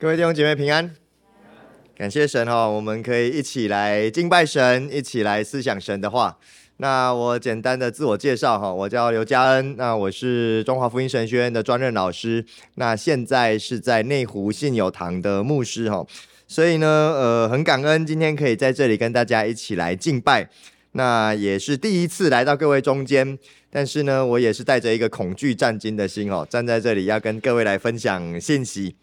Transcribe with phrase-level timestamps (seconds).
[0.00, 0.94] 各位弟兄姐妹平安，
[1.94, 6.38] 感谢神哈，我们可以一起来敬拜神，一起来思想神的话。
[6.78, 12.42] 那我简单的自我介绍哈，我叫刘嘉恩，那我是中华福音神学院的专任老师，
[12.76, 16.06] 那现在是在内湖信友堂的牧师哈，
[16.48, 20.48] 所以呢，呃，很感恩今天可以在这里跟大家一起来敬拜，
[20.92, 23.38] 那也是第一次来到各位中间，
[23.70, 28.96] 但是呢，我也是带着一个恐惧战惊的心哦，站在这里要跟各位来分享信息。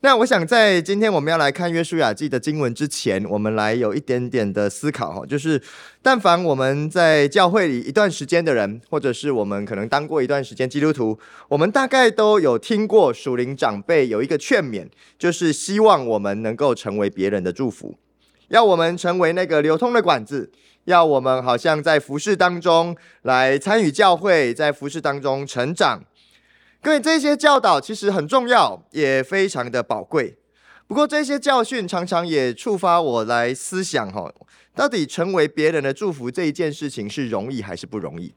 [0.00, 5.60] 那我想在今天我们要来看约书亚记的经文之前，我们来有一点点的思考哈，就是
[6.02, 14.86] 但凡我们在教会里一段时间的人，或者是我们可能当过一段时间基督徒，我们大概都有听过属灵长辈有一个劝勉，
[15.18, 17.96] 就是希望我们能够成为别人的祝福，
[18.48, 20.52] 要我们成为那个流通的管子，
[20.84, 26.02] 要我们好像在服事当中来参与教会，在服事当中成长。
[26.86, 30.38] 各位，这些教导其实很重要，也非常的宝贵。
[30.86, 34.32] 不过，这些教训常常也触发我来思想：哈，
[34.72, 38.32] 到底成为别人的祝福这一件事情是容易还是不容易？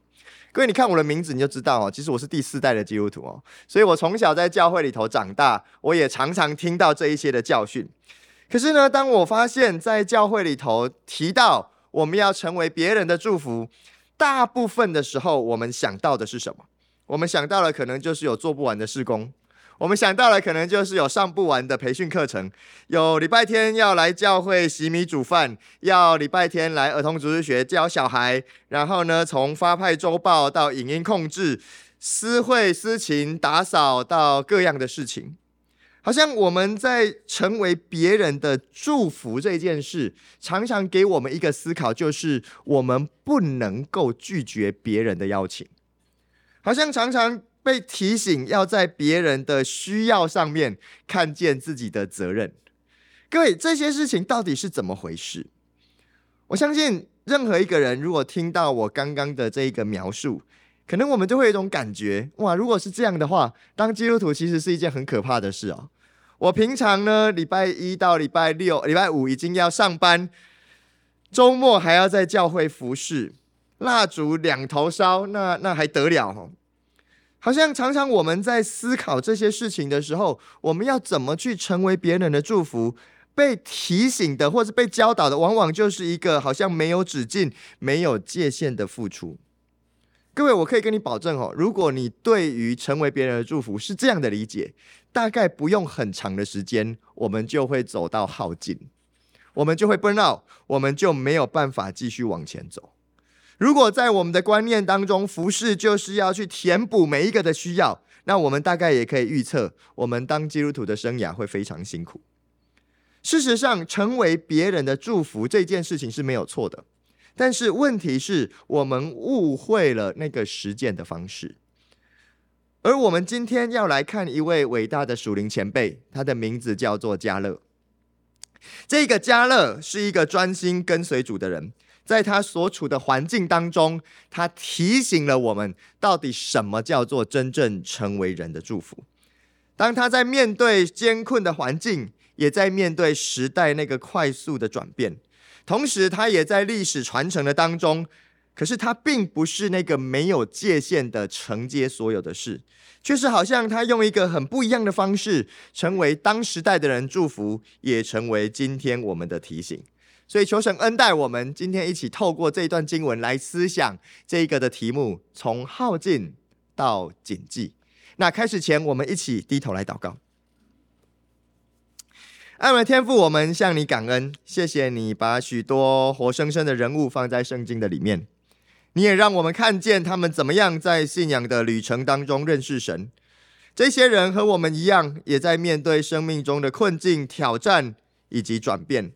[0.50, 7.88] 各位，你看我的名字，你就知道哦，其实我是第四代的基督徒哦，所以我从小在教会里头长大，我也常常听到这一些的教训。
[8.50, 13.68] 可是呢，当我发现，在教会里头提到我们要成为别人的祝福，
[14.16, 16.64] 大部分的时候，我们想到的是什么？
[17.10, 19.32] 我们想到了，可能就是有做不完的施工；
[19.78, 22.48] 我们想到了，可能就是有上不完的培训课程；
[22.86, 31.60] 有礼拜天要来教会洗米煮饭，要礼拜天来儿童主日学教小孩，然后呢，从发派周报到影音控制、
[31.98, 35.34] 私会私情打扫到各样的事情，
[36.02, 45.66] 好像我们在成为别人的祝福这件事，常常给我们一个思考，就是我们不能够拒绝别人的邀请。
[46.62, 52.52] 好像常常被提醒要在别人的需要上面看见自己的责任。
[53.28, 55.46] 各位，这些事情到底是怎么回事？
[56.48, 60.42] 我相信任何一个人如果听到我刚刚的这一个描述，
[60.86, 65.90] 可能我们就会有一种感觉：哇，如果是这样的话，当基督徒其实是一件很可怕的事哦。
[66.38, 70.28] 我平常呢，礼拜一到礼拜六、礼拜五已经要上班，
[71.30, 73.34] 周末还要在教会服侍。
[73.80, 76.50] 蜡烛两头烧，那那还得了吼？
[77.38, 82.96] 好像常常我们在思考这些事情的时候，我们要怎么去成为别人的祝福？
[83.34, 89.38] 被提醒的或是被教导的，往往就是一个好像没有止境、没有界限的付出。
[90.34, 94.74] 各位，我可以跟你保证哦，如果你对于成为别人的祝福是这样的理解，
[95.10, 98.78] 大概不用很长的时间，我们就会走到耗尽，
[99.54, 102.92] 我们就会 burn out，我们就没有办法继续往前走。
[103.60, 112.22] 如果在我们的观念当中，服事就是要去填补每一个的需要，那我们大概也可以预测，我们当基督徒的生涯会非常辛苦。
[113.22, 116.84] 事实上，成为别人的祝福这件事情是没有错的，
[117.36, 121.56] 但是问题是我们误会了那个实践的方式。
[122.80, 127.60] 而我们今天要来看一位伟大的属灵前辈，他的名字叫做加勒。
[128.88, 131.74] 这个加勒是一个专心跟随主的人。
[132.10, 134.00] 在他所处的环境当中，
[134.30, 139.04] 他提醒了我们，到底什么叫做真正成为人的祝福。
[139.76, 145.18] 当他在面对艰困的环境，也在面对时代那个快速的转变，
[145.64, 148.04] 同时他也在历史传承的当中。
[148.56, 152.60] 可是他并不是那个没有界限的承接所有的事，
[153.04, 159.80] 却是好像他用一个很不一样的方式，成为当时代的人祝福，也成为今天我们的提醒。
[160.30, 163.98] 所以求神恩待我们，今天一起透过这段经文来思想
[164.28, 166.34] 这一个的题目，从耗尽
[166.76, 167.72] 到谨记。
[168.14, 170.18] 那开始前，我们一起低头来祷告。
[172.58, 178.28] 爱的天父，我们向你感恩，谢谢你把许多活生生的人物放在圣经的里面，
[178.92, 183.10] 你也让我们看见他们怎么样在信仰的旅程当中认识神。
[183.74, 187.96] 这些人和我们一样，也在面对生命中的困境、挑战
[188.28, 189.10] 以及转变。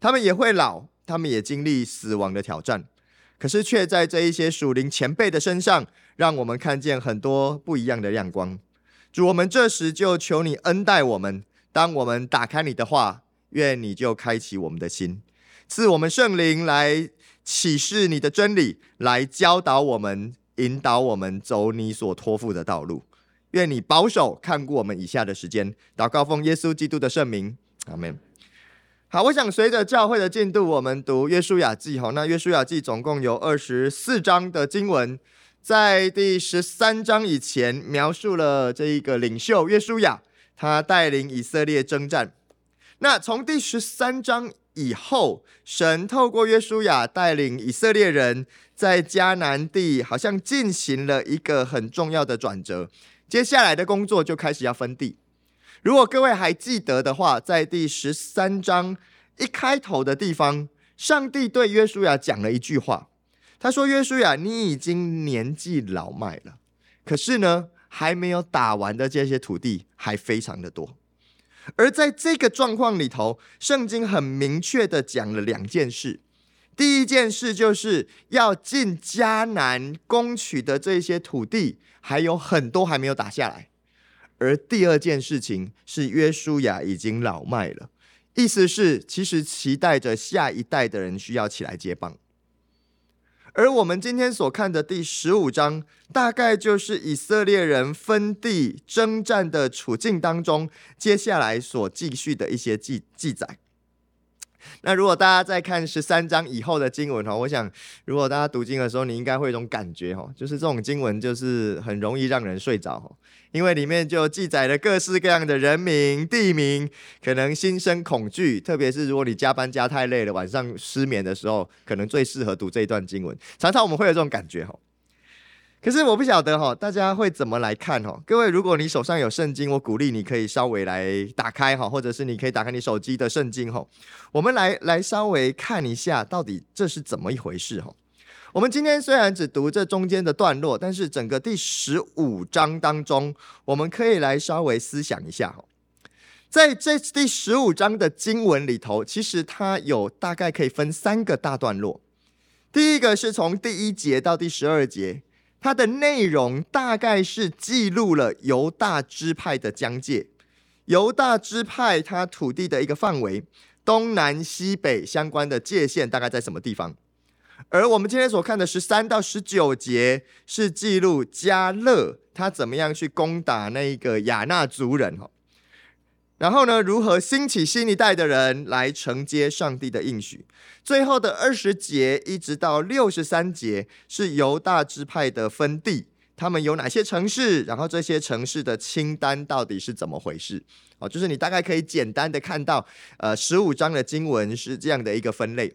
[0.00, 2.84] 他们也会老，他们也经历死亡的挑战，
[3.38, 8.58] 可是却在这一些属灵前辈的身上，让我们看见很多不一样的亮光。
[9.12, 11.44] 主，我们这时就求你恩待我们。
[11.72, 15.22] 当我们打开你的话，愿你就开启我们的心，
[15.68, 17.10] 赐我们圣灵来
[17.44, 23.04] 启示你的真理，来教导我们，引导我们走你所托付的道路。
[23.52, 25.74] 愿你保守看顾我们以下的时间。
[25.96, 27.56] 祷告奉耶稣基督的圣名，
[27.86, 28.25] 阿门。
[29.16, 31.98] 好，我想随着教会的进度，我们读约书亚记。
[31.98, 35.18] 好，那约书亚记总共有二十四章的经文，
[35.62, 40.20] 在第十三章以前描述了这一个领袖约书亚
[40.54, 42.34] 他带领以色列征战。
[42.98, 52.90] 那从第十三章以后，神透过约书亚带领以色列人在迦南地，好像进行了一个很重要的转折。
[53.26, 55.16] 接下来的工作就开始要分地。
[55.82, 58.96] 如果各位还记得的话，在第十三章
[59.38, 63.08] 一开头的地方，上帝对约书亚讲了一句话，
[63.58, 66.58] 他说：“约书亚，你已经年纪老迈了，
[67.04, 70.96] 可是呢，还没有打完的这些土地还非常的多。”
[71.76, 76.20] 而在这个状况里头，圣经很明确的讲了两件事。
[76.76, 83.70] 第一件事就是要进迦南攻取的这些土地，还有很多还没有打下来。
[84.38, 87.90] 而第二件事情是约书亚已经老迈了，
[88.34, 92.16] 意思是其实期待着下一代的人需要起来接棒。
[93.54, 100.68] 而我们今天所看的第十五章，大概就是以色列人分地征战的处境当中，
[100.98, 103.58] 接下来所继续的一些记记载。
[104.82, 107.70] 那如果大家在看十三章以后的经文哈，我想
[108.04, 113.10] 如果大家读经的时候，你应该会有一种感觉哈，就是这种经文就是很容易让人睡着哈，
[113.52, 116.88] 因为里面就记载了各式各样的人名、地名，
[117.24, 123.36] 可能心生恐惧，特别是如果你加班加太累了，晚上失眠的时候，可能最适合读这一段经文。
[123.58, 124.74] 常常我们会有这种感觉哈。
[125.86, 128.20] 可是我不晓得哈，大家会怎么来看哈？
[128.26, 133.86] 各位，如果你手上有圣经，我鼓励你可以稍微来打开哈，或者是你可以打开你手机的圣经哈，
[134.32, 137.94] 我们来来稍微看一下，到底这是怎么一回事哈。
[138.52, 143.32] 我们今天虽然只读这中间的段落，但是整个第十五章当中，
[143.66, 145.64] 我们可以来稍微思想一下哈。
[146.50, 152.00] 在这第十五章的经文里头，其实它有大概可以分三个大段落。
[152.72, 155.22] 第一个是从第一节到第十二节。
[155.66, 160.24] 它的内容大概是记录了犹大支派的疆界，
[160.84, 163.42] 犹大支派它土地的一个范围，
[163.84, 166.94] 东南西北相关的界限大概在什么地方？
[167.68, 175.28] 而我们今天所看的十三到十九节是记录加勒他怎么样去攻打那个亚纳族人哈。
[176.38, 180.44] 然后呢，如何兴起新一代的人来承接上帝的应许？
[180.84, 186.04] 最后的二十节一直到六十三节是犹大支派的分地，
[186.36, 187.62] 他们有哪些城市？
[187.62, 190.62] 然后这些城市的清单到底是怎么回事？
[190.98, 192.86] 哦，就是你大概可以简单的看到，
[193.16, 195.74] 呃，十五章的经文是这样的一个分类，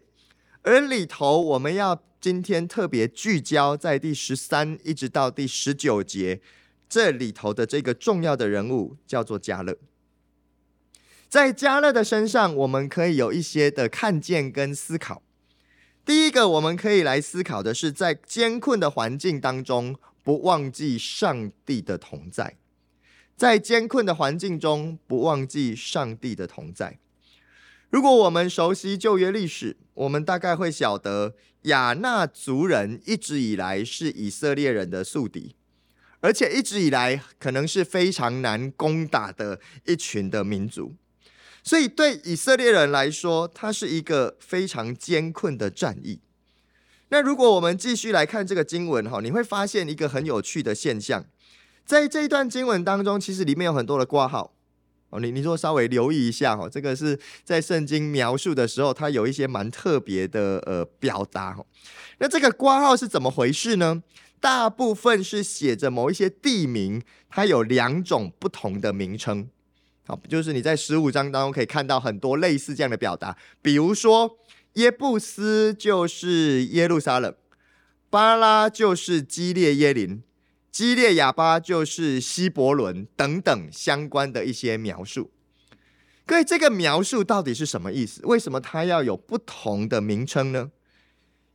[0.62, 6.40] 而里头我们要今天特别聚焦在第十三一直到第十九节
[6.88, 9.76] 这里头的这个重要的人物叫做加勒。
[11.32, 15.22] 在加勒的身上，我们可以有一些的看见跟思考。
[16.04, 22.58] 第一个，我们可以来思考的是，在艰困的环境当中，不忘记上帝的同在。
[23.34, 26.98] 在艰困的环境中，不忘记上帝的同在。
[27.88, 35.56] 如果我们熟悉旧约历史，我们大概会晓得，亚衲族人一直以来是以色列人的宿敌，
[36.20, 40.94] 而且一直以来可能是非常难攻打的一群的民族。
[41.62, 46.20] 所以，对以色列人来说，它是一个非常艰困的战役。
[47.08, 51.24] 那如果我们继续来看这个经文哈，你会发现一个很有趣的现象，
[51.84, 54.54] 在这一段经文当中，其实里面有很多的括号
[55.10, 55.20] 哦。
[55.20, 61.64] 你你说稍微留意一下哈，这个是在圣经描述的时候，它有一些蛮特别的呃表达哈。
[62.18, 64.02] 那这个括号是怎么回事呢？
[64.40, 69.48] 大部分是写着某一些地名，它有两种不同的名称。
[70.04, 74.36] 好，就是你在十五章当中可以看到很多类似这样的表达，比如说
[74.74, 77.32] 耶布斯就是耶路撒冷，
[78.10, 80.20] 巴拉就是基列耶林，
[80.72, 85.30] 基列亚巴就是希伯伦等等相关的一些描述。
[86.26, 88.20] 各位，这个描述到底是什么意思？
[88.24, 90.72] 为什么它要有不同的名称呢？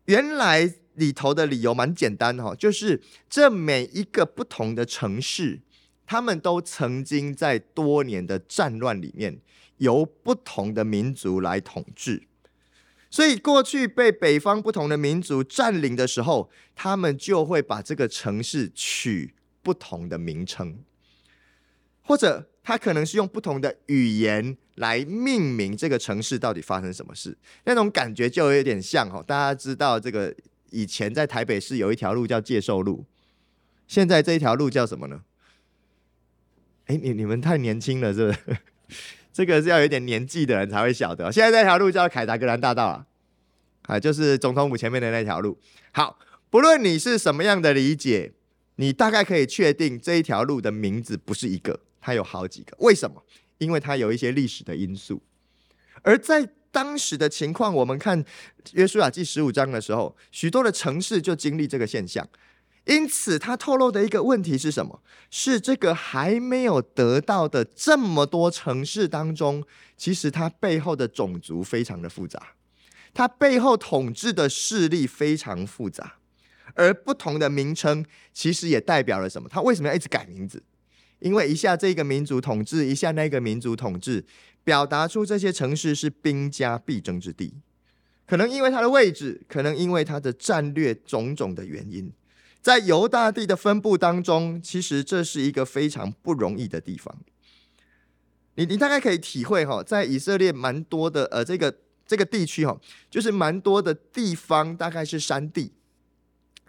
[0.05, 5.59] 原来里头的理由蛮简单哈，就是这每一个不同的城市。
[6.07, 9.39] 他们都曾经在多年的战乱里面，
[9.77, 12.23] 由不同的民族来统治，
[13.09, 20.79] 所以过去被北方不同的民族占领的时候，他们就会把这个城市取不同的名称，
[22.01, 30.33] 或者他可能是用不同的语言来命名这个城市到底发生什么事，那种感觉就有点像哈，大家知道这个
[30.69, 33.05] 以前在台北市有一条路叫介寿路，
[33.87, 35.23] 现在这一条路叫什么呢？
[36.87, 38.57] 哎，你你们太年轻了，是不是？
[39.31, 41.31] 这个是要有点年纪的人才会晓得。
[41.31, 43.05] 现在这条路叫凯达格兰大道啊，
[43.83, 45.57] 啊，就是总统府前面的那条路。
[45.91, 46.17] 好，
[46.49, 48.31] 不论你是什么样的理解，
[48.77, 52.75] 你大概可以确定这一条路的名字不是一个，它有好几个。
[52.79, 53.23] 为什么？
[53.57, 55.21] 因为它有一些历史的因素。
[56.01, 58.23] 而在当时的情况，我们看
[58.73, 62.27] 约书亚记十五章的时候，许多的城市就经历这个现象。
[62.87, 65.01] 因此，他透露的一个问题是什么？
[65.29, 69.61] 是这个还没有得到的这么多城市当中，
[69.97, 72.53] 其实它背后的种族非常的复杂，
[73.13, 76.15] 它背后统治的势力非常复杂，
[76.75, 79.49] 而不同的名称其实也代表了什么？
[79.49, 80.63] 他为什么要一直改名字？
[81.19, 84.23] 因为一下这个民族统治，一下那个民族统治，
[84.63, 87.53] 表达出这些城市是兵家必争之地，
[88.25, 92.09] 可能因为它的位置，可能因为它的战略种种的原因。
[92.61, 97.15] 在犹大地的分布当中，其实这是一个非常不容易的地方。
[98.55, 105.73] 你你大概可以体会哈，在以色列蛮多的呃这个这个地区哈，就是蛮多的地方大概是山地，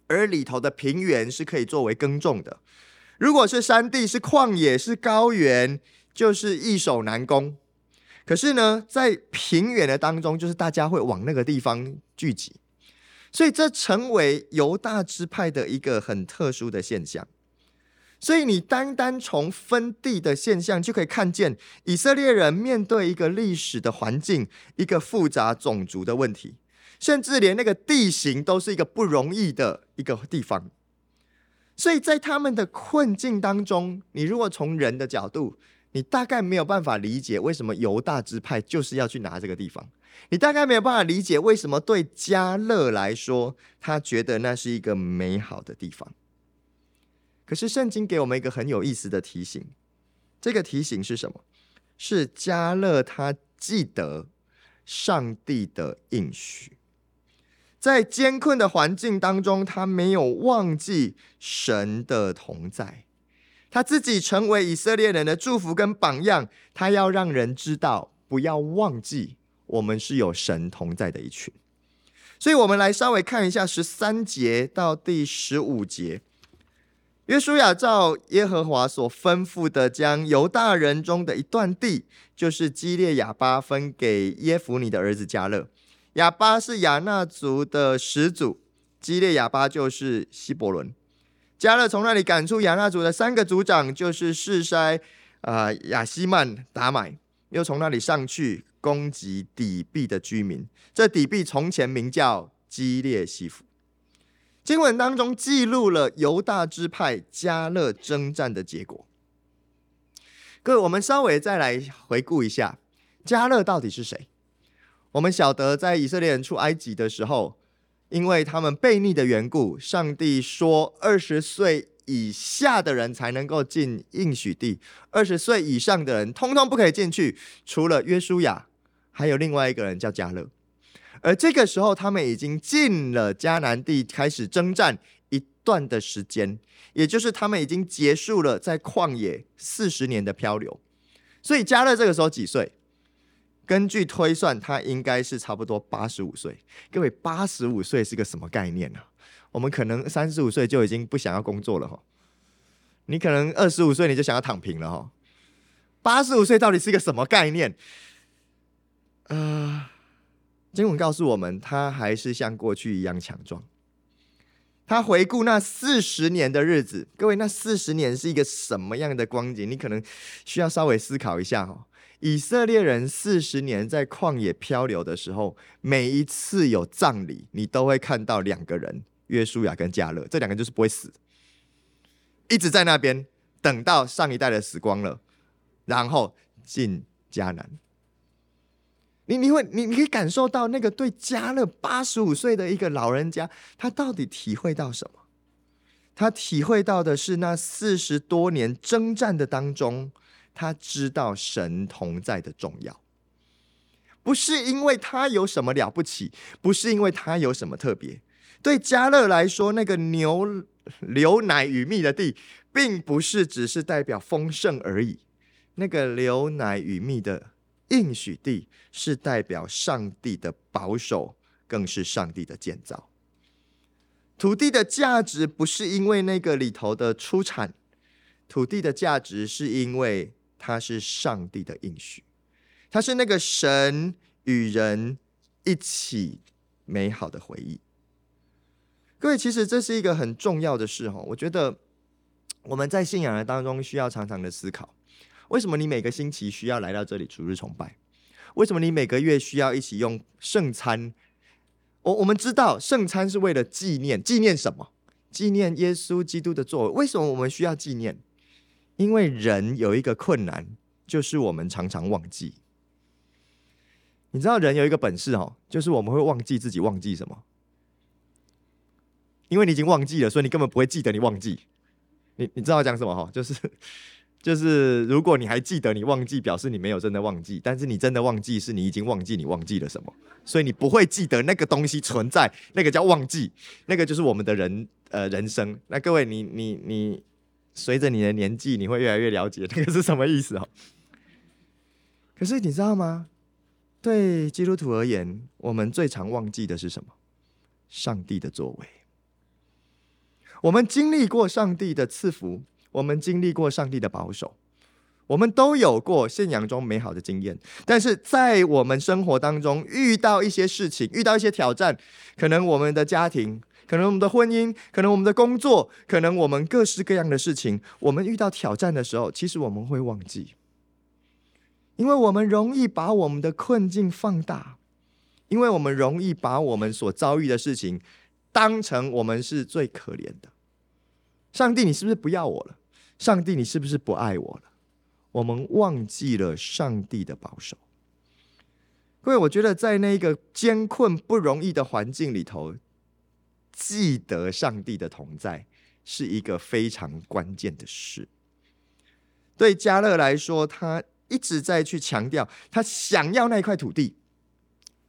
[0.06, 2.58] 而里头的平原是可以作为耕种的。
[3.18, 5.80] 如果是山地，是旷野，是高原，
[6.14, 7.56] 就是易守难攻。
[8.24, 12.52] 可是呢，在平原的当中，就是大家会往那个地方聚集。
[13.32, 17.26] 所以这成为犹大支派的一个很特殊的现象。
[18.20, 26.56] 所以你单单从分地的现象就可以看见，以色列人面对一个历史的环境，一个复杂种族的问题，
[26.98, 30.68] 甚至连那个地形都是一个不容易的一个地方。
[31.76, 35.56] 所以在他们的困境当中，你如果从人的角度，
[35.92, 39.88] 你大概没有办法理解为什么犹大支派就是要去拿这个地方。
[40.30, 46.14] 你大概没有办法理解为什么对迦勒来说，他觉得那是一个美好的地方。
[47.44, 49.64] 可是圣经给我们一个很有意思的提醒，
[50.40, 51.44] 这个提醒是什么？
[51.96, 54.28] 是迦勒他记得
[54.84, 56.76] 上帝的应许，
[57.80, 63.04] 在艰困的环境当中，他没有忘记神的同在，
[63.70, 69.36] 他自己成为以色列人的祝福跟榜样，他要让人知道，不要忘记。
[69.68, 71.54] 我们是有神同在的一群，
[72.38, 76.20] 所以，我们来稍微看一下十三节到第十五节。
[77.26, 85.68] 约书亚照耶和华所吩咐的，将犹大人中的一段地，就是基列亚巴，分给耶孚尼的儿子迦勒。
[86.14, 88.58] 亚巴是亚衲族的始祖，
[88.98, 90.94] 基列亚巴就是希伯伦。
[91.58, 94.98] 迦勒从那里赶出亚衲族的三个族长，就是示筛、
[95.42, 97.18] 啊、呃、亚希曼、达买，
[97.50, 98.64] 又从那里上去。
[98.80, 103.64] 攻击底壁的居民，这底壁从前名叫基列西弗。
[104.62, 109.06] 经文当中记录了犹大支派迦勒征战的结果。
[110.62, 112.78] 各位，我们稍微再来回顾一下，
[113.24, 114.28] 迦勒到底是谁？
[115.12, 117.58] 我们晓得，在以色列人出埃及的时候，
[118.10, 127.36] 因为他们悖逆的缘故，上帝说二十岁以下的人才能够进应许地，二十岁以上的人通通不可以进去，
[127.66, 128.66] 除了约书亚。
[129.10, 130.48] 还有另外一个人叫加勒，
[131.22, 134.96] 而这个时候他们已经进了迦南地，开始征战
[135.30, 136.56] 一段的时间，
[136.92, 140.80] 也就是他们已经结束了在旷野四十年的漂流。
[141.42, 142.70] 所以加勒这个时候几岁？
[143.66, 146.64] 根据推算，他应该是差不多八十五岁。
[146.92, 149.00] 各位，八十五岁是个什么概念呢？
[149.52, 152.02] 我们可能三十五岁就已经不想要工作了哈，
[153.06, 155.10] 你可能二十五岁你就想要躺平了哈。
[156.02, 157.74] 八十五岁到底是个什么概念？
[159.24, 159.90] 啊、
[160.72, 163.62] 经文告诉我们，他还是像过去一样强壮。
[164.86, 169.70] 他回顾那四十年的日子，各位，那四十年是一个什么样的光景？
[169.70, 170.02] 你可能
[170.46, 171.86] 需要稍微思考一下哈。
[172.20, 181.10] 以色列人四十年在旷野漂流的时候，每一次有葬礼，你都会看到两个人，约书亚跟迦勒，这两个就是不会死，
[182.50, 183.26] 一直在那边
[183.62, 185.20] 等到上一代的死光了，
[185.86, 187.70] 然后进迦南。
[189.26, 195.20] 你你会你你可以感受到那个对迦勒八十五岁的一个老人家，他到底体会到什么？
[196.14, 200.10] 他体会到的是那四十多年征战的当中，
[200.52, 203.00] 他知道神同在的重要。
[204.22, 208.20] 不是因为他有什么了不起，不是因为他有什么特别。
[208.62, 210.64] 对迦勒来说，那个牛
[211.00, 212.36] 流奶与蜜的地，
[212.72, 215.20] 并不是只是代表丰盛而已。
[215.74, 217.50] 那个流奶与蜜的。
[217.90, 221.34] 应许地是代表上帝的保守，
[221.66, 223.08] 更是上帝的建造。
[224.36, 227.72] 土地的价值不是因为那个里头的出产，
[228.46, 232.22] 土地的价值是因为它是上帝的应许，
[232.90, 235.16] 它是那个神与人
[235.64, 236.42] 一起
[236.84, 237.80] 美好的回忆。
[239.20, 241.76] 各位，其实这是一个很重要的事哈，我觉得
[242.62, 244.94] 我们在信仰的当中需要常常的思考。
[245.48, 247.96] 为什么你每个星期需要来到这里主日崇拜？
[248.54, 251.12] 为什么你每个月需要一起用圣餐？
[252.02, 254.92] 我我们知道圣餐是为了纪念，纪念什么？
[255.30, 256.94] 纪念耶稣基督的作为。
[256.94, 258.18] 为什么我们需要纪念？
[258.96, 260.66] 因为人有一个困难，
[261.06, 262.54] 就是我们常常忘记。
[264.30, 267.44] 你知道人有一个本事哦，就是我们会忘记自己忘记什么。
[269.48, 271.58] 因为你已经忘记了，所以你根本不会记得你忘记。
[272.36, 273.30] 你你知道我讲什么哈？
[273.32, 273.54] 就是
[274.40, 280.12] 就是，如果你还记得你忘记，表示你没有真的忘记；但是你真的忘记，是你已经忘记你忘记了什么。
[280.44, 283.50] 所以你不会记得那个东西存在，那个叫忘记，
[283.86, 285.78] 那个就是我们的人呃人生。
[285.88, 287.22] 那各位，你你你，
[287.74, 290.68] 随着你的年纪，你会越来越了解 那个是什么意思哦。
[292.34, 293.26] 可是你知道吗？
[294.00, 297.12] 对基督徒而言，我们最常忘记的是什么？
[297.88, 298.86] 上帝的作为。
[300.62, 302.62] 我们经历过上帝的赐福，
[302.92, 304.56] 我们经历过上帝的保守，
[305.28, 307.56] 我们都有过信仰中美好的经验。
[307.84, 311.96] 但是在我们生活当中遇到一些事情，遇到一些挑战，
[312.36, 320.54] 可能我们的家庭，可能我们的婚姻，可能我们的工作，可能我们各式各样的事情，我们遇到挑战的时候，其实我们会忘记，
[321.96, 324.76] 因为我们容易把我们的困境放大，
[325.48, 328.00] 因为我们容易把我们所遭遇的事情。
[328.52, 330.50] 当成我们是最可怜的，
[331.52, 332.78] 上帝，你是不是不要我了？
[333.18, 334.70] 上帝，你是不是不爱我了？
[335.32, 337.76] 我们忘记了上帝的保守。
[339.20, 342.74] 各位，我觉得在那个艰困不容易的环境里头，
[343.72, 345.66] 记得上帝的同在
[346.04, 348.28] 是一个非常关键的事。
[349.56, 354.16] 对加勒来说，他一直在去强调，他想要那块土地，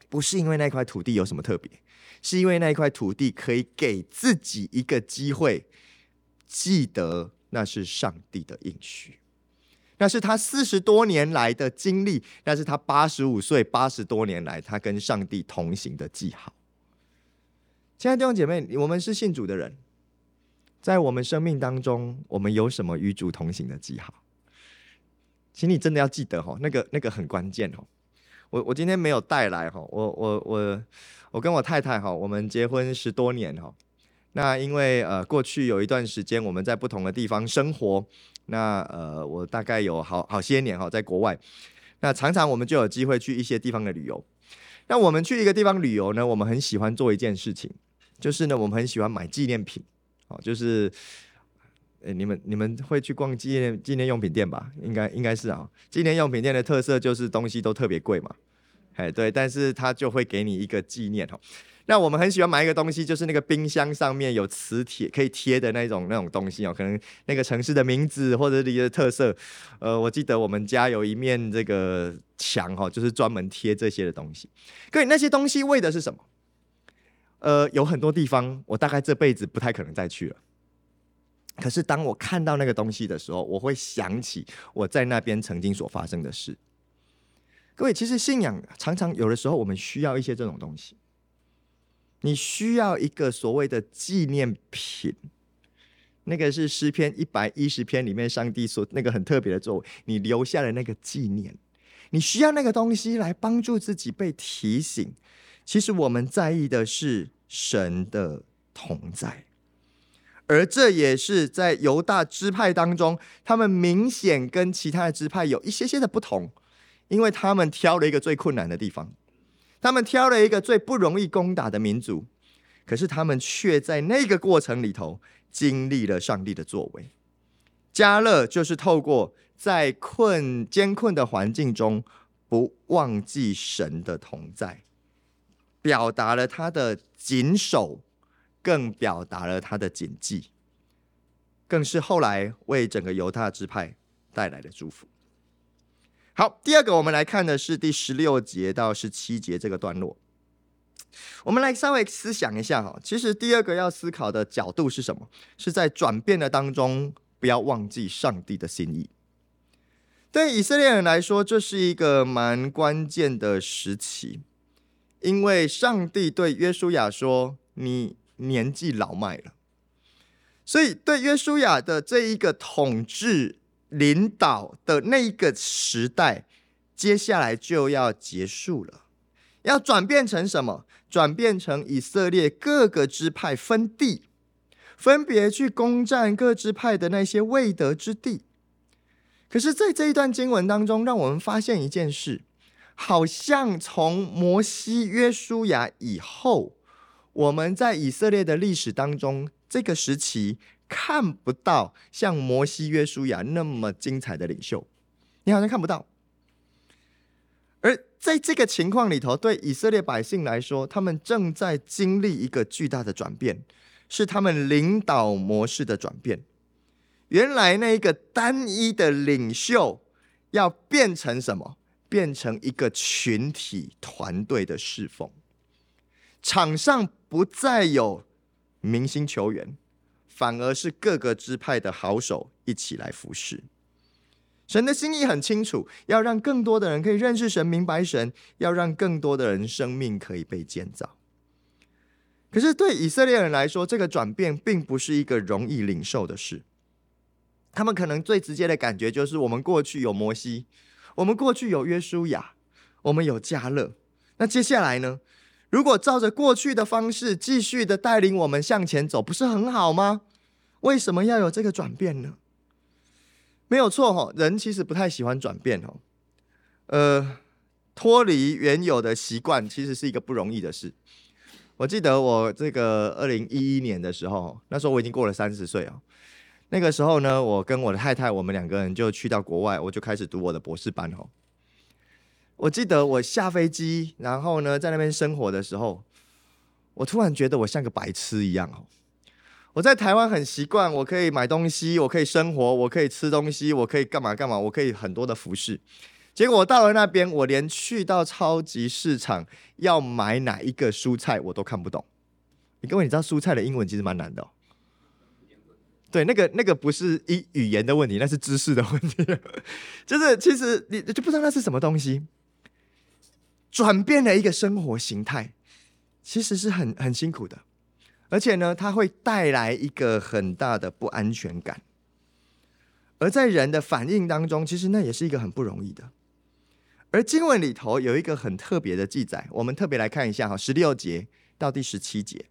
[0.10, 1.72] 不是因为那块土地有什么特别。
[2.22, 5.66] 是因为那一块土地可以给自己一个机会，
[6.48, 9.20] 记得那是上帝的应许，
[9.98, 16.54] 那是他四十多年来的经历，那是他八十五岁八十多年来他跟上帝同行的记号。
[17.98, 19.76] 亲爱的弟兄姐妹，我们是信主的人，
[20.82, 24.14] 在我们生命当中，我们有什么与主同行的记号？
[25.52, 27.86] 请你真的要记得哈，那个那个很关键哦。
[28.50, 30.84] 我我今天没有带来哈，我我我
[31.32, 33.74] 我跟我太太哈，我们结婚十多年哈，
[34.34, 38.06] 那因为呃过去有一段时间我们在不同的地方生活，
[38.48, 41.38] 那呃我大概有好好些年哈在国外，
[42.00, 44.24] 那常常我们就有机会去一些地方的旅游，
[44.88, 47.70] 那我们去一个地方旅游呢，我们很喜欢做一件事情，
[48.20, 49.84] 就是呢我们很喜欢买纪念品，
[50.28, 50.92] 哦就是。
[52.02, 54.72] 诶，你们你们会去逛纪念纪念用品店吧？
[54.82, 55.70] 应该应该是啊。
[55.90, 58.32] 纪念用品店的特色就是东西都特别贵嘛，
[58.96, 61.40] 哎对，但是它就会给你一个纪念哈。
[61.88, 69.36] 那我们很喜欢买一个东西，就是那个冰箱上面有磁铁可以贴的那种那种东西哦，可能那个城市的名字或者一个特色。
[69.80, 74.48] 呃，我记得我们家有一面这个墙哈，就是专门贴这些的东西。
[74.92, 76.20] 各位，那些东西为的是什么？
[77.40, 80.36] 呃，有很多地方我大概这辈子不太可能再去了。
[81.60, 86.58] 可是当我看到那个东西的时候，我会想起我在那边曾经所发生的事。
[87.76, 90.96] 各位，其实信仰常常有的时候我们需要一些这种东西。
[92.22, 95.16] 你需要一个所谓的纪念品，
[96.26, 101.58] 那个是诗篇一百一十篇里面上帝所那个很特别的作为，你留下的那个纪念。
[102.10, 105.14] 你需要那个东西来帮助自己被提醒。
[105.64, 108.44] 其实我们在意的是神的
[108.74, 109.46] 同在。
[110.50, 116.52] 而这也是在犹大支派当中，他们明显跟其他的支派有一些些的不同，
[117.10, 119.14] 因为他们挑了一个最困难的地方，
[119.80, 122.26] 他们挑了一个最不容易攻打的民族，
[122.88, 127.12] 可是他们却在那个过程里头经历了上帝的作为。
[127.94, 132.04] 加勒就是透过在困艰困的环境中
[132.48, 134.82] 不忘记神的同在，
[135.84, 138.02] 表达了他的谨守。
[138.62, 140.50] 更表达了他的谨记，
[141.68, 143.96] 更是后来为整个犹大支派
[144.34, 145.08] 带来的祝福。
[146.34, 150.18] 好，第二个我们来看的是第十六节到十七节这个段落。
[151.44, 155.28] 我们来稍微思想一下哈，其实第二个要思考的角度是什么？
[155.58, 159.10] 是在转变的当中，不要忘记上帝的心意。
[160.32, 164.42] 对以色列人来说，这是一个蛮关键的时期，
[165.22, 169.54] 因为上帝对约书亚说：“你。”年纪老迈了，
[170.66, 176.46] 所以对约书亚的这一个统治领导的那一个时代，
[176.96, 179.06] 接下来就要结束了，
[179.62, 180.86] 要转变成什么？
[181.10, 184.26] 转变成以色列各个支派分地，
[184.96, 188.44] 分别去攻占各支派的那些未得之地。
[189.50, 192.44] 可是，在这一段经文当中，让我们发现一件事，
[192.94, 196.76] 好像从摩西、约书亚以后，
[197.34, 204.88] 我们在以色列的历史当中，这个时期看不到像摩西、约书亚那么精彩的领袖，
[205.44, 206.08] 你好像看不到。
[207.82, 213.64] 而在这个情况里头，对以色列百姓来说，他们正在经历一个巨大的转变，
[214.10, 216.44] 是他们领导模式的转变。
[217.30, 220.02] 原来那一个单一的领袖
[220.52, 221.78] 要变成什么？
[222.10, 225.30] 变成一个群体团队的侍奉。
[226.42, 228.26] 场上不再有
[228.82, 229.78] 明星球员，
[230.28, 233.64] 反而是各个支派的好手一起来服侍。
[234.68, 241.16] 神的心意很清楚，要让更多的人可以认识神、明白神，要让更多的人生命可以被建造。
[242.52, 246.64] 可是对以色列人来说，这个转变并不是一个容易领受的事。
[247.72, 250.66] 他们可能最直接的感觉就是：我们过去有摩西，
[251.16, 252.54] 我们过去有约书亚，
[253.04, 253.94] 我们有加勒。
[254.38, 255.20] 那接下来呢？
[255.70, 260.22] 如果照着过去的方式继续的带领我们向前走，不是很好吗？
[260.82, 262.36] 为什么要有这个转变呢？
[263.68, 265.98] 没有错哈，人其实不太喜欢转变哦。
[266.88, 267.38] 呃，
[267.94, 270.92] 脱离原有的习惯其实是一个不容易的事。
[271.78, 276.02] 我记得我这个二零一一年的时候，那时候我已经过了三十岁哦。
[276.70, 281.30] 那个时候呢，我跟我的太太，我们两个人就去到国外，我就开始读我的博士班哦。
[282.60, 286.04] 我记得我下飞机，然后呢，在那边生活的时候，
[286.94, 288.84] 我突然觉得我像个白痴一样哦。
[289.72, 295.80] 我在台湾很习惯，我可以买东西，我可以生活，我可以吃东西，我可以干嘛干嘛，我可以很多的服饰。
[296.34, 299.46] 结果我到了那边，我连去到超级市场
[299.78, 302.04] 要买哪一个蔬菜我都看不懂。
[302.82, 304.46] 你各位，你知道蔬菜的英文其实蛮难的。
[306.12, 309.26] 对，那个那个不是一语言的问题，那是知识的问题。
[310.06, 312.22] 就是其实你就不知道那是什么东西，
[313.72, 315.54] 转变了一个生活形态，
[316.24, 317.60] 其实是很很辛苦的，
[318.30, 321.82] 而且呢，它会带来一个很大的不安全感。
[323.20, 326.12] 而在人的反应当中，其实那也是一个很不容易的。
[327.12, 331.28] 而经文里头有一个很特别的记载，我们特别来看一下哈，十六节
[331.58, 332.46] 到第十七节。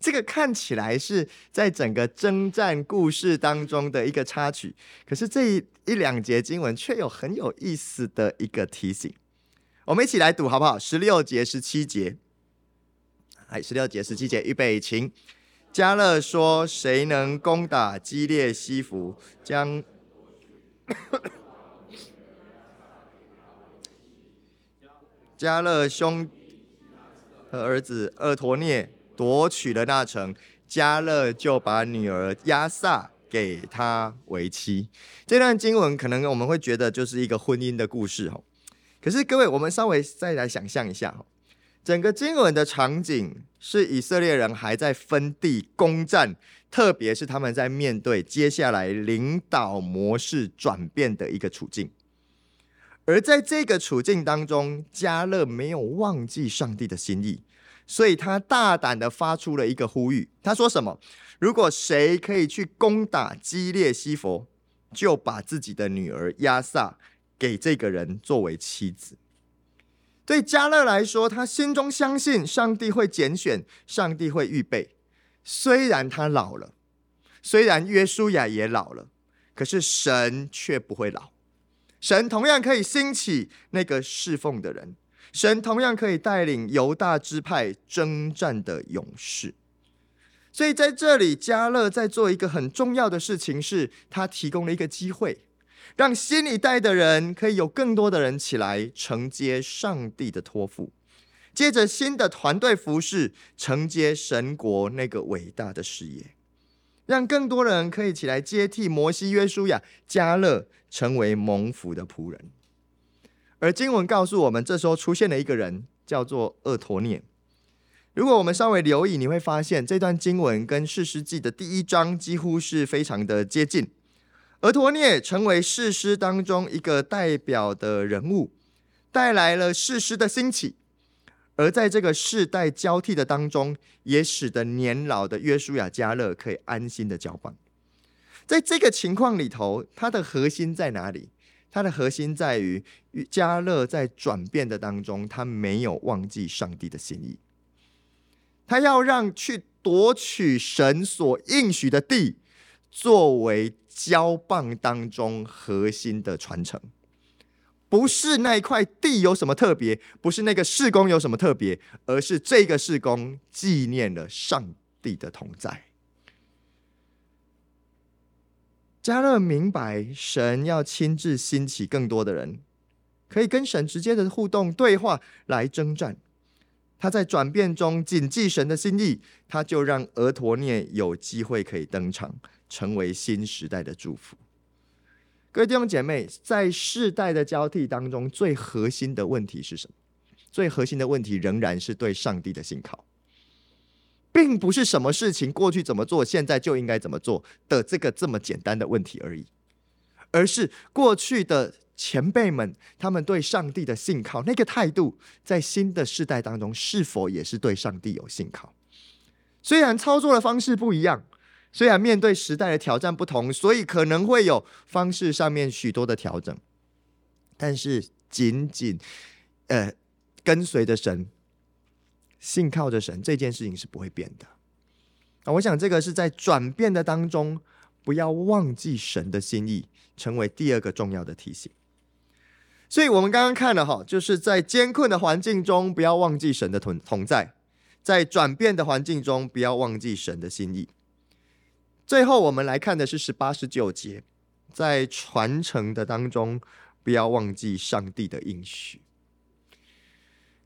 [0.00, 4.74] 这个看起来是在整个征战故事当中的一个插曲，
[5.06, 9.14] 可是这一一两节经文却有很有意思的一个提醒。
[9.90, 10.78] 我们一起来读好不好？
[10.78, 12.16] 十六节、十七节，
[13.48, 15.10] 来，十六节、十七节，预备，请。
[15.72, 19.82] 加勒说：“谁能攻打基列西弗，将
[25.36, 26.30] 加勒兄
[27.50, 30.32] 和儿子厄陀聂。”夺取了那城，
[30.68, 34.88] 加勒就把女儿亚撒给他为妻。
[35.26, 38.44] 这段经文可能我们会觉得就是一个婚姻的故事哦。
[39.00, 41.26] 可是各位，我们稍微再来想象一下哦，
[41.82, 46.36] 整个经文的场景是以色列人还在分地攻占，
[46.70, 51.90] 特别是他们在面对接下来领导模式转变的一个处境。
[53.06, 57.42] 而在这个处境当中，加勒没有忘记上帝的心意。
[57.86, 61.00] 所以他大胆地发出了一个呼吁，他说什么？
[61.40, 64.46] 如果谁可以去攻打基列西弗，
[64.94, 66.96] 就把自己的女儿押撒
[67.40, 69.16] 给这个人作为妻子。
[70.24, 74.94] 对加勒来说，他心中相信上帝会拣选，上帝会预备。
[75.42, 76.72] 虽然他老了，
[77.42, 79.08] 虽然约书亚也老了，
[79.56, 81.30] 可是神却不会老。
[82.00, 84.94] 神同样可以兴起那个侍奉的人。
[85.32, 89.54] 神同样可以带领犹大支派征战的勇士，
[90.50, 95.44] 所以在这里，加勒在做一个很重要的事情，是他提供了一个机会，
[96.00, 100.90] 让新一代的人可以有更多的人起来承接上帝的托付，
[101.52, 106.34] 接着新的团队服侍，承接神国那个伟大的事业，
[107.04, 112.50] 让更多人可以起来接替摩西、约书亚、迦勒，成为蒙福的仆人。
[113.58, 117.22] 而经文告诉我们，这时候出现了一个人，叫做厄陀聂。
[118.14, 123.90] 如果我们稍微留意，你会发现这段经文跟士师记的第一章几乎是非常的接近。
[124.60, 128.52] 而陀聂成为士师当中一个代表的人物，
[129.10, 130.76] 带来了士师的兴起。
[131.56, 137.54] 而在这个世代交替的当中，也使得年老的约书亚加勒可以安心的交棒。
[138.46, 141.30] 在这个情况里头，它的核心在哪里？
[141.70, 142.82] 它的核心在于，
[143.30, 147.38] 迦勒在转变的当中，他没有忘记上帝的心意。
[148.66, 152.38] 他要让去夺取神所应许的地，
[152.90, 156.80] 作为交棒当中核心的传承。
[157.88, 164.72] 不是那一块地有什么特别，不是那个事工有什么特别，而是这个事工纪念了上
[165.02, 165.86] 帝的同在。
[169.02, 172.60] 加勒明白，神要亲自兴起更多的人，
[173.28, 176.16] 可以跟神直接的互动对话来征战。
[176.98, 182.36] 他在转变中谨记神的心意，他就让俄陀聂有机会可以登场，
[182.70, 184.36] 成为新时代的祝福。
[185.52, 189.94] 各位弟兄姐妹，在世代的交替当中，最核心的问题是什么？
[190.52, 193.04] 最核心的问题仍然是对上帝的信靠，
[194.30, 199.44] 并不是什么事情过去怎么做，现在就应该怎么做的这个这么简单的问题而已，
[200.30, 208.72] 而是过去的前辈们他们对上帝的信靠那个态度，在新的世代当中是否也是对上帝有信靠？
[209.60, 211.24] 虽然操作的方式不一样。
[211.72, 216.56] 虽然面对时代的挑战不同，所以可能会有方式上面许多的调整，
[217.56, 218.98] 但是紧紧
[219.68, 219.92] 呃
[220.42, 221.28] 跟随着神、
[222.38, 224.46] 信靠着神这件事情是不会变的。
[225.44, 227.60] 啊，我想这个是在转变的当中，
[228.02, 231.70] 不要忘记神的心意，成为第二个重要的提醒。
[232.88, 237.54] 所以我们刚刚看了哈，就是在艰困的环境中，不要忘记神的同同在；
[238.02, 240.88] 在转变的环境中，不要忘记神的心意。
[242.10, 244.24] 最后，我们来看的是十八、十九节，
[244.72, 246.60] 在传承的当中，
[247.04, 249.00] 不要忘记上帝的应许。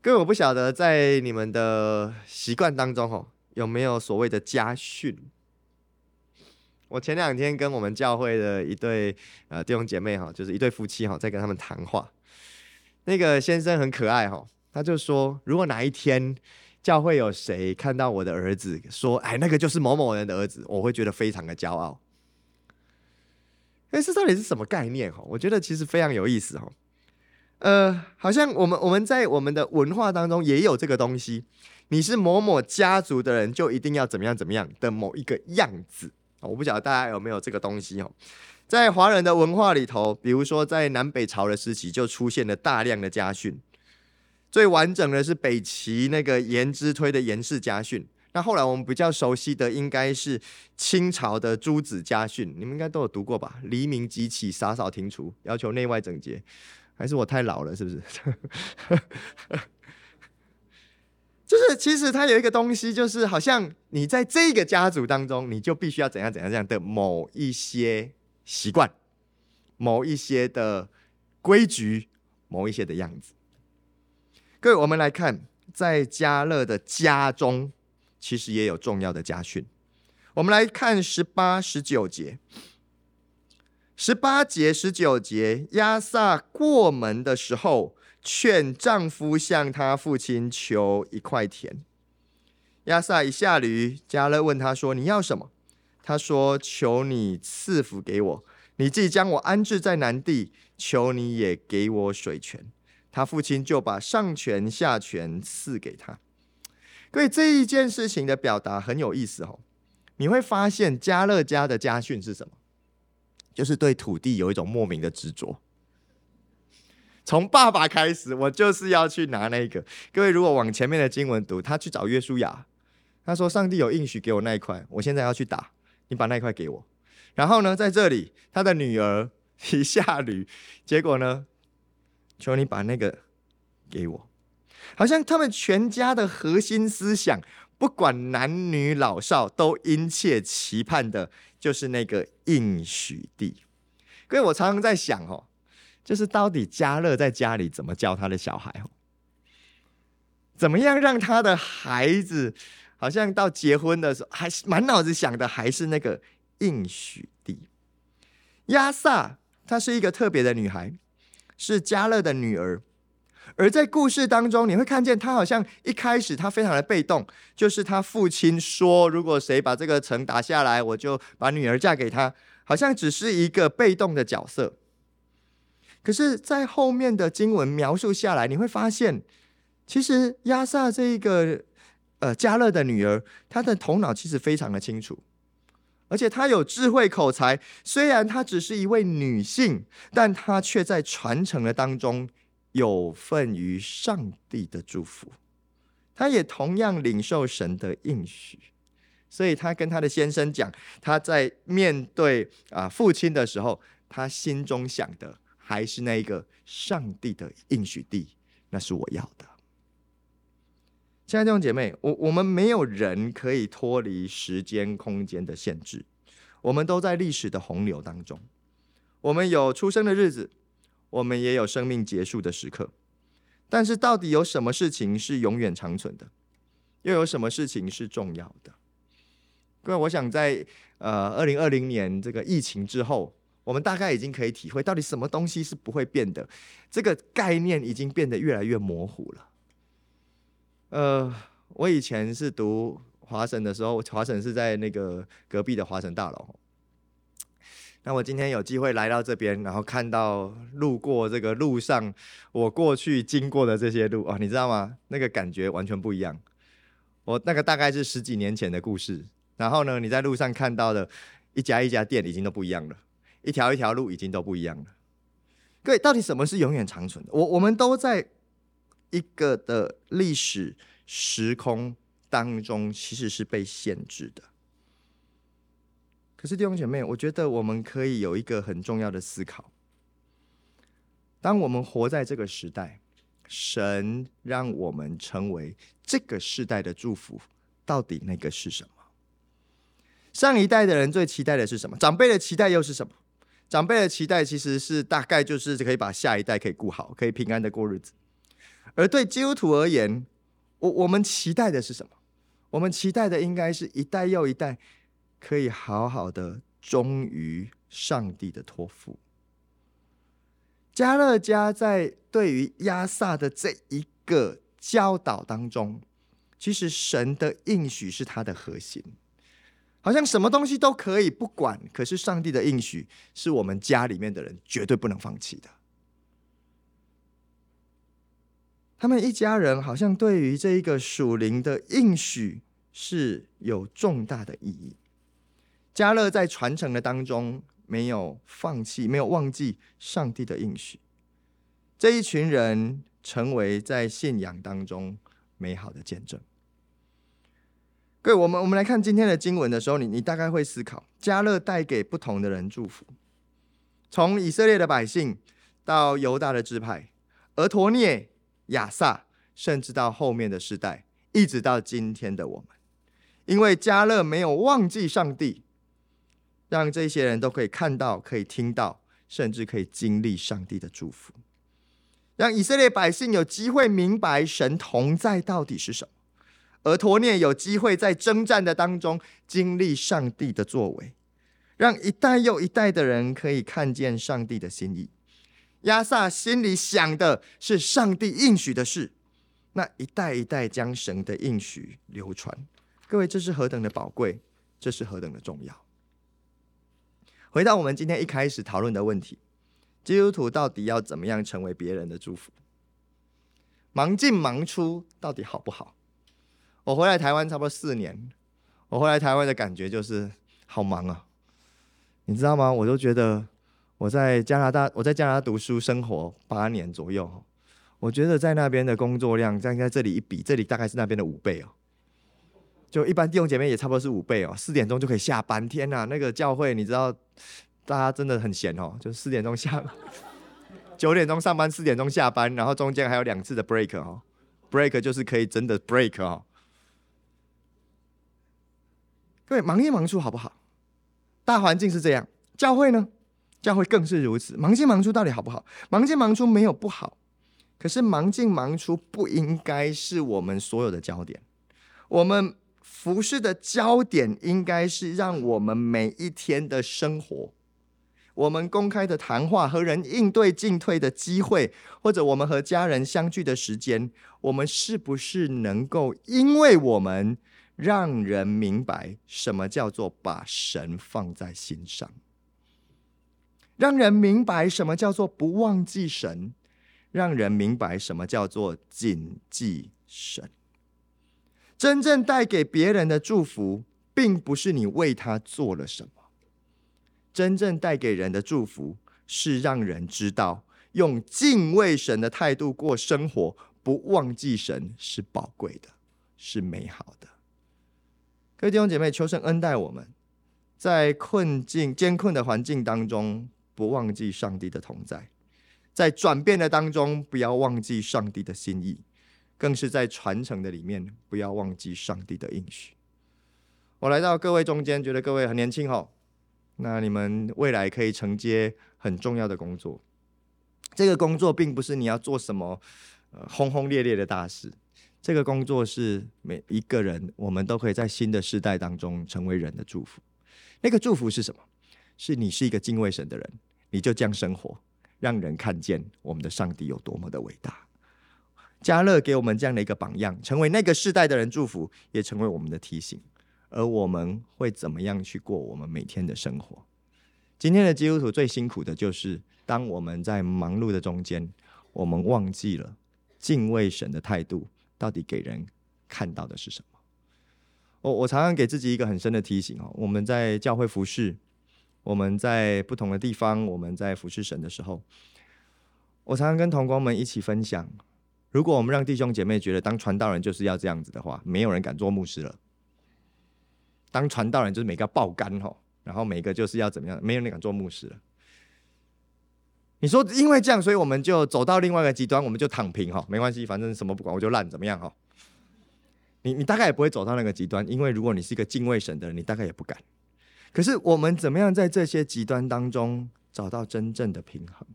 [0.01, 5.15] 各位，我不晓得在你们的习惯当中，吼有没有所谓的家训？
[6.87, 9.15] 我前两天跟我们教会的一对
[9.49, 12.11] 呃弟兄姐妹，哈，就是一对夫妻，哈，在跟他们谈话。
[13.03, 16.35] 那个先生很可爱，哈，他就说，如果哪一天，
[16.85, 21.99] 教会有谁看到我的儿子说：“哎，那个就是某某人的儿子”，我会觉得非常的骄傲。
[23.89, 25.11] 哎，这到底是什么概念？
[25.11, 26.59] 哈，我觉得其实非常有意思。
[26.59, 26.71] 哈，
[27.57, 31.45] 呃，好像我们我们在我们的文化当中也有这个东西。
[31.87, 36.11] 你是某某家族的人，就一定要怎么样怎么样的某一个样子。
[36.41, 37.99] 我不晓得大家有没有这个东西。
[37.99, 38.11] 哈，
[38.67, 43.59] 在华人的文化里头，比如说在南北朝的时期，就出现了大量的家训。
[44.55, 50.39] 最完整的是北齐那个颜之推的颜氏家训，那后来我们比较熟悉的应该是
[50.77, 53.59] 清朝的朱子家训，你们应该都有读过吧？
[53.63, 56.41] 黎明即起，洒扫庭除，要求内外整洁，
[56.93, 58.01] 还是我太老了，是不是？
[61.45, 68.13] 就是其实它有一个东西，就是好像你在这个家族当中，你就必须要怎样怎样这样的某一些
[68.45, 68.89] 习惯，
[69.75, 70.87] 某一些的
[71.41, 72.07] 规矩，
[72.47, 73.33] 某一些的样子。
[74.65, 77.71] 各位，我们来看，在加勒的家中，
[78.19, 79.63] 其实也有重要的家训。
[80.33, 82.39] 我们来看十八、十九节。
[83.95, 91.83] 十八节、十九节，亚撒过门的时候，劝丈夫向他父亲求一块田。
[92.85, 95.51] 亚撒一下驴，加勒问他说：“你要什么？”
[96.01, 98.43] 他说：“求你赐福给我。
[98.77, 102.65] 你既将我安置在南地，求你也给我水泉。”
[103.15, 106.19] 他父亲就把上泉下泉赐给他。
[107.09, 109.61] 各位，这一件事情的表达很有意思哦。
[110.17, 112.51] 你会发现加勒家的家训是什么？
[113.53, 115.61] 就是对土地有一种莫名的执着。
[117.23, 119.85] 从爸爸开始，我就是要去拿那个。
[120.11, 122.65] 各位，如果往前面的经文读，他去找约书亚，
[123.25, 125.71] 他说：“上帝有应许给我那一块，我现在要去打，
[126.09, 126.85] 你把那一块给我。”
[127.35, 129.29] 然后呢，在这里，他的女儿
[129.71, 130.45] 一下驴，
[130.85, 131.45] 结果呢？
[132.37, 133.19] 求你把那个
[133.89, 134.29] 给我，
[134.95, 137.39] 好像他们全家的核心思想，
[137.77, 143.63] 不管男女老少，都殷切期盼的，就是那个应许地。
[144.29, 145.45] 所以我常常在想，哦，
[146.03, 148.89] 就是到底迦勒在家里怎么教他的小孩，哦，
[150.57, 152.53] 怎么样让他的孩子，
[152.97, 156.21] 好像到结婚的时候，还是满脑子想的还是那个
[156.57, 157.69] 应许地。
[158.67, 160.93] 亚萨，她是一个特别的女孩。
[161.57, 162.81] 是加勒的女儿，
[163.55, 174.77] 而在故事当中，你会看见她好像一开始她非常的被动，就是她父亲说，如果谁把这个城打下来，我就把女儿嫁给他，好像只是一个被动的角色。
[176.03, 179.23] 可是，在后面的经文描述下来，你会发现，
[179.87, 181.63] 其实亚萨这一个
[182.19, 185.17] 呃加勒的女儿，她的头脑其实非常的清楚。
[186.07, 192.29] 而且她有智慧口才，虽然她只是一位女性，但她却在传承的当中
[192.71, 195.31] 有份于上帝的祝福。
[196.13, 198.59] 她也同样领受神的应许。
[199.27, 208.29] 所以他跟他的先生讲，他在面对啊父亲的时候，他心中想的还是那个上帝的应许地，
[208.69, 209.45] 那是我要的。
[211.27, 216.05] 亲爱的弟兄姐妹，我我们没有人可以脱离时间空间的限制，
[216.61, 218.39] 我们都在历史的洪流当中，
[219.21, 220.51] 我们有出生的日子，
[221.09, 222.91] 我们也有生命结束的时刻。
[223.67, 226.27] 但是，到底有什么事情是永远长存的？
[227.01, 228.71] 又有什么事情是重要的？
[229.81, 230.63] 各位，我想在
[230.99, 233.33] 呃二零二零年这个疫情之后，
[233.63, 236.47] 我们大概已经可以体会到底什么东西是不会变的。
[236.91, 239.49] 这个概念已经变得越来越模糊了。
[240.95, 241.29] 呃，
[241.73, 246.55] 我以前是读华神的时候，华神是在那个隔壁的华神大楼。
[248.03, 252.13] 那我今天有机会来到这边，然后看到路过这个路上，
[252.53, 254.95] 我过去经过的这些路啊，你知道吗？
[255.09, 256.39] 那个感觉完全不一样。
[257.25, 259.25] 我那个大概是十几年前的故事。
[259.57, 261.09] 然后呢，你在路上看到的
[261.55, 262.95] 一家一家店已经都不一样了，
[263.41, 264.85] 一条一条路已经都不一样了。
[265.83, 267.33] 各位，到底什么是永远长存的？
[267.33, 268.25] 我我们都在
[269.11, 271.95] 一个的历史时空
[272.29, 274.43] 当中，其实是被限制的。
[276.35, 279.71] 可是弟兄姐妹，我觉得我们可以有一个很重要的思考：
[281.41, 283.01] 当我们活在这个时代，
[283.47, 287.39] 神让我们成为这个时代的祝福，
[287.85, 288.89] 到底那个是什么？
[290.33, 291.97] 上一代的人最期待的是什么？
[291.97, 293.13] 长辈的期待又是什么？
[293.67, 298.11] 长辈的期待其实是大概就是可以把下一代可以顾好，可以平安的过日子。
[298.95, 300.25] 而对基督徒而言，
[300.79, 302.11] 我我们期待的是什么？
[302.71, 304.77] 我们期待的应该是一代又一代。
[305.37, 309.19] 可以好好的忠于上帝的托付。
[310.91, 316.01] 加勒加在对于亚萨的这一个教导当中，
[316.57, 319.03] 其实神的应许是他的核心，
[320.01, 325.69] 好像什么东西都可以不管，可是上帝的应许是我们家里面的人绝对不能放弃的。
[328.97, 332.61] 他们一家人好像对于这一个属灵的应许
[332.93, 334.95] 是有重大的意义。
[335.93, 340.99] 迦勒在传承的当中没有放弃，没有忘记上帝的应许。
[341.97, 345.17] 这一群人成为在信仰当中
[345.57, 346.39] 美好的见证。
[348.21, 353.05] 各位，我们我们来看今天的经文的时候，你你大概会思考，加勒带给不同的人祝福，
[354.09, 355.37] 从以色列的百姓
[355.83, 357.11] 到犹大的支派，
[357.55, 358.29] 而陀聂、
[358.67, 359.25] 亚萨，
[359.55, 362.67] 甚至到后面的世代，一直到今天的我们，
[363.45, 365.63] 因为迦勒没有忘记上帝。
[366.67, 371.31] 让这些人都可以看到、可以听到，甚至可以经历上帝的祝福。
[372.35, 376.11] 让以色列百姓有机会明白神同在到底是什么，
[376.83, 381.13] 而陀涅有机会在征战的当中经历上帝的作为。
[381.77, 385.09] 让一代又一代的人可以看见上帝的心意。
[385.85, 389.11] 亚萨心里想的是上帝应许的事，
[389.73, 392.55] 那一代一代将神的应许流传。
[393.07, 394.39] 各位，这是何等的宝贵，
[394.79, 395.85] 这是何等的重要。
[397.51, 399.37] 回到我们今天一开始讨论的问题，
[400.03, 402.51] 基督徒到底要怎么样成为别人的祝福？
[403.93, 405.95] 忙进忙出到底好不好？
[406.83, 408.31] 我回来台湾差不多四年，
[408.89, 410.31] 我回来台湾的感觉就是
[410.65, 411.25] 好忙啊！
[412.25, 412.73] 你知道吗？
[412.73, 413.47] 我都觉得
[413.97, 417.43] 我在加拿大，我在加拿大读书生活八年左右，
[417.99, 421.69] 我觉得在那边的工作量，在在这里一比，这里大概是那边的五倍哦。
[422.91, 425.67] 就一般弟兄姐妹也差不多是五倍哦，四点钟就可以下班。
[425.67, 427.11] 天呐，那个教会你知道，
[427.85, 429.83] 大家真的很闲哦，就四点钟下，
[430.97, 434.21] 九点钟上班，四点钟下班，然后中间还有两次的 break 哦
[434.71, 436.43] ，break 就是可以真的 break 哦。
[439.45, 440.61] 各位忙进忙出好不好？
[441.43, 442.27] 大环境是这样，
[442.57, 443.07] 教会呢？
[443.65, 444.55] 教会更是如此。
[444.57, 445.65] 忙进忙出到底好不好？
[445.89, 447.17] 忙进忙出没有不好，
[447.79, 451.41] 可是忙进忙出不应该是我们所有的焦点，
[452.09, 452.55] 我们。
[452.87, 457.51] 服事的焦点应该是让我们每一天的生活，
[458.33, 464.11] 我们公开的谈话和人应对进退的机会，或者我们和家人相聚的时间，
[464.41, 467.37] 我们是不是能够因为我们
[467.75, 472.09] 让人明白什么叫做把神放在心上，
[473.77, 476.53] 让人明白什么叫做不忘记神，
[477.11, 480.49] 让人明白什么叫做谨记神。
[481.77, 486.09] 真正带给别人的祝福，并不是你为他做了什么。
[487.33, 488.95] 真正带给人的祝福，
[489.27, 490.63] 是让人知道，
[490.93, 495.89] 用敬畏神的态度过生活，不忘记神是宝贵的，
[496.37, 497.27] 是美好的。
[498.55, 500.07] 各位弟兄姐妹，求神恩待我们，
[500.77, 505.19] 在困境艰困的环境当中，不忘记上帝的同在；
[505.93, 508.95] 在转变的当中，不要忘记上帝的心意；
[509.57, 512.95] 更是在传承的里面，不要忘记上帝的应许。
[513.99, 516.09] 我来到各位中间，觉得各位很年轻哦，
[516.77, 520.01] 那你们未来可以承接很重要的工作。
[520.93, 522.79] 这个工作并不是你要做什么
[523.31, 524.71] 呃轰轰烈烈的大事。
[525.21, 530.21] 这个工作是每一个人，我们都可以在新的世代当中成为人的祝福。
[530.81, 531.61] 那个祝福是什么？
[532.17, 533.53] 是你是一个敬畏神的人，
[533.89, 534.77] 你就这样生活，
[535.19, 537.87] 让人看见我们的上帝有多么的伟大。
[538.81, 543.19] 嘉乐给我们这样的一个榜样，成为那个世代的人祝福，也成为我们的提醒。
[543.69, 546.85] 而我们会怎么样去过我们每天的生活？
[547.57, 551.49] 今天的基督徒最辛苦的就是，当我们在忙碌的中间，
[551.93, 552.95] 我们忘记了
[553.39, 554.67] 敬畏神的态度。
[554.97, 555.65] 到底给人
[556.07, 556.99] 看到的是什么？
[558.01, 561.35] 我我常常给自己一个很深的提醒哦，我们在教会服侍，
[562.05, 565.01] 我们在不同的地方，我们在服侍神的时候，
[566.23, 567.89] 我常常跟同工们一起分享，
[568.51, 572.55] 如果我们让弟兄姐妹觉得当传道人就是要这样子的话，没有人敢做牧师了。
[574.11, 578.15] 当传道人就是每个要爆肝吼，然后每个就是要怎么样，没有人敢做牧师了。
[579.99, 585.11] 你说因为这样，所以我们就走到另外一个极端，我们就躺平哈，没关系，反正什么不管，我就烂，怎么样哈？
[586.43, 589.97] 你你大概也不会走到那个极端，因为如果你是一个敬畏神的人，你大概也不敢。
[590.75, 594.85] 可是我们怎么样在这些极端当中找到真正的平衡？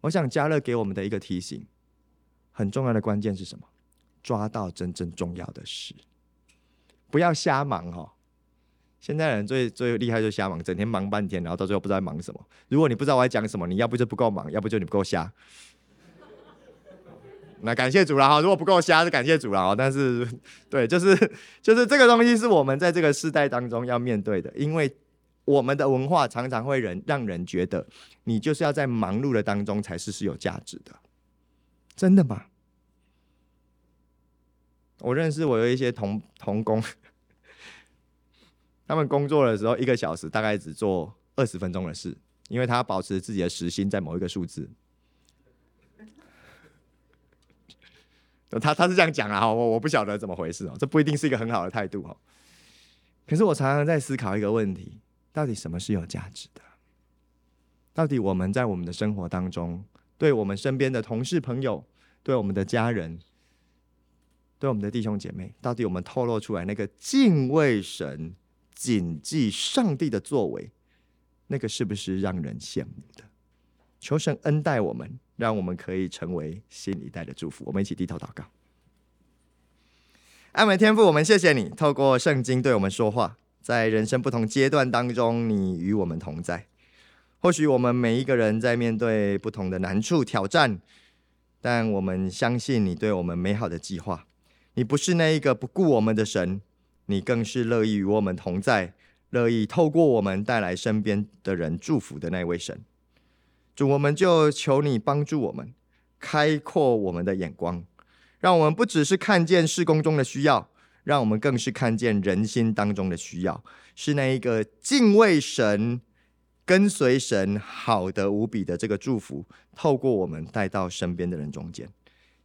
[0.00, 1.66] 我想加乐给我们的一个提醒，
[2.50, 3.66] 很重要的关键是什么？
[4.22, 5.94] 抓到真正重要的事，
[7.10, 8.12] 不要瞎忙哦。
[9.00, 12.48] 现在人最最厉害就是瞎忙，整天忙半天，然后到最后不知道忙什么。
[12.68, 15.30] 如果你不知道我在讲什么，你要不就不够忙，要不就你不够瞎。
[17.62, 19.74] 那感谢主了哈，如果不够瞎，就感谢主了哈。
[19.76, 20.26] 但是，
[20.68, 21.14] 对，就是
[21.60, 24.96] 就是这个东西是我们在这个世代当中要面对的，因为
[25.44, 27.86] 我们的文化常常会人让人觉得
[28.24, 30.92] 你就是要在忙碌的当中才是是有价值的，
[31.94, 32.46] 真的吗？
[35.00, 36.82] 我认识我有一些同同工。
[38.86, 42.16] 他们工作的时候，一个小时大概只做二十分钟的事，
[42.48, 44.68] 因为他要保持自己的时薪在某一个数字。
[48.58, 52.16] 他他是这样讲啊，我我不晓得怎么回事哦，这不一定是一个很好的态度哦。
[53.26, 55.00] 可是我常常在思考一个问题：
[55.32, 56.62] 到底什么是有价值的？
[57.92, 59.84] 到底我们在我们的生活当中，
[60.18, 61.84] 对我们身边的同事、朋友，
[62.22, 63.20] 对我们的家人，
[64.58, 68.34] 对我们的弟兄姐妹，到底我们透露出来那个敬畏神？
[68.72, 70.70] 谨记上帝的作为，
[71.48, 73.24] 那个是不是让人羡慕的？
[73.98, 77.64] 求神恩待我们，让我们可以成为新一代的祝福。
[77.66, 78.44] 我们一起低头祷告。
[80.52, 86.66] 爱美天父，我们谢谢你透过圣经对我们说话，在人生不同阶段当中，你与我们同在。
[87.38, 90.78] 或许我们每一个人在面对不同的难处挑战，
[91.60, 94.26] 但我们相信你对我们美好的计划。
[94.74, 96.60] 你不是那一个不顾我们的神。
[97.06, 98.94] 你更是乐意与我们同在，
[99.30, 102.84] 乐意透过我们带来身边的人祝福的那位神。
[103.88, 105.72] 我们就求你帮助我们，
[106.18, 107.84] 开阔我们的眼光，
[108.38, 110.70] 让我们不只是看见事工中的需要，
[111.04, 113.62] 让我们更是看见人心当中的需要，
[113.94, 116.00] 是那一个敬畏神、
[116.64, 121.88] 跟随神、好得无比的这个祝福，透过我们带到身边的人中间。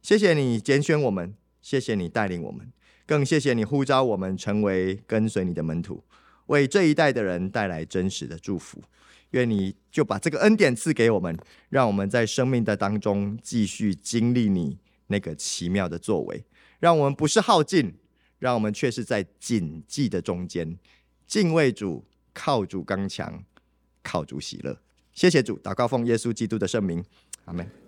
[0.02, 2.70] 谢谢你拣选我们，谢谢你带领我们。
[3.06, 6.02] 更谢谢你呼召我们成为跟随你的门徒，
[6.46, 8.82] 为这一代的人带来真实的祝福。
[9.30, 11.36] 愿你就把这个恩典赐给我们，
[11.68, 16.44] 让我们在生命的当中继续经历你那个奇妙的作为。
[16.78, 17.94] 让我们不是耗尽，
[18.38, 20.78] 让我们却是在谨记的中间，
[21.26, 22.04] 敬畏主，
[22.34, 23.42] 靠主刚强，
[24.02, 24.78] 靠主喜乐。
[25.12, 27.02] 谢谢主，祷告奉耶稣基督的圣名，
[27.46, 27.85] 阿门。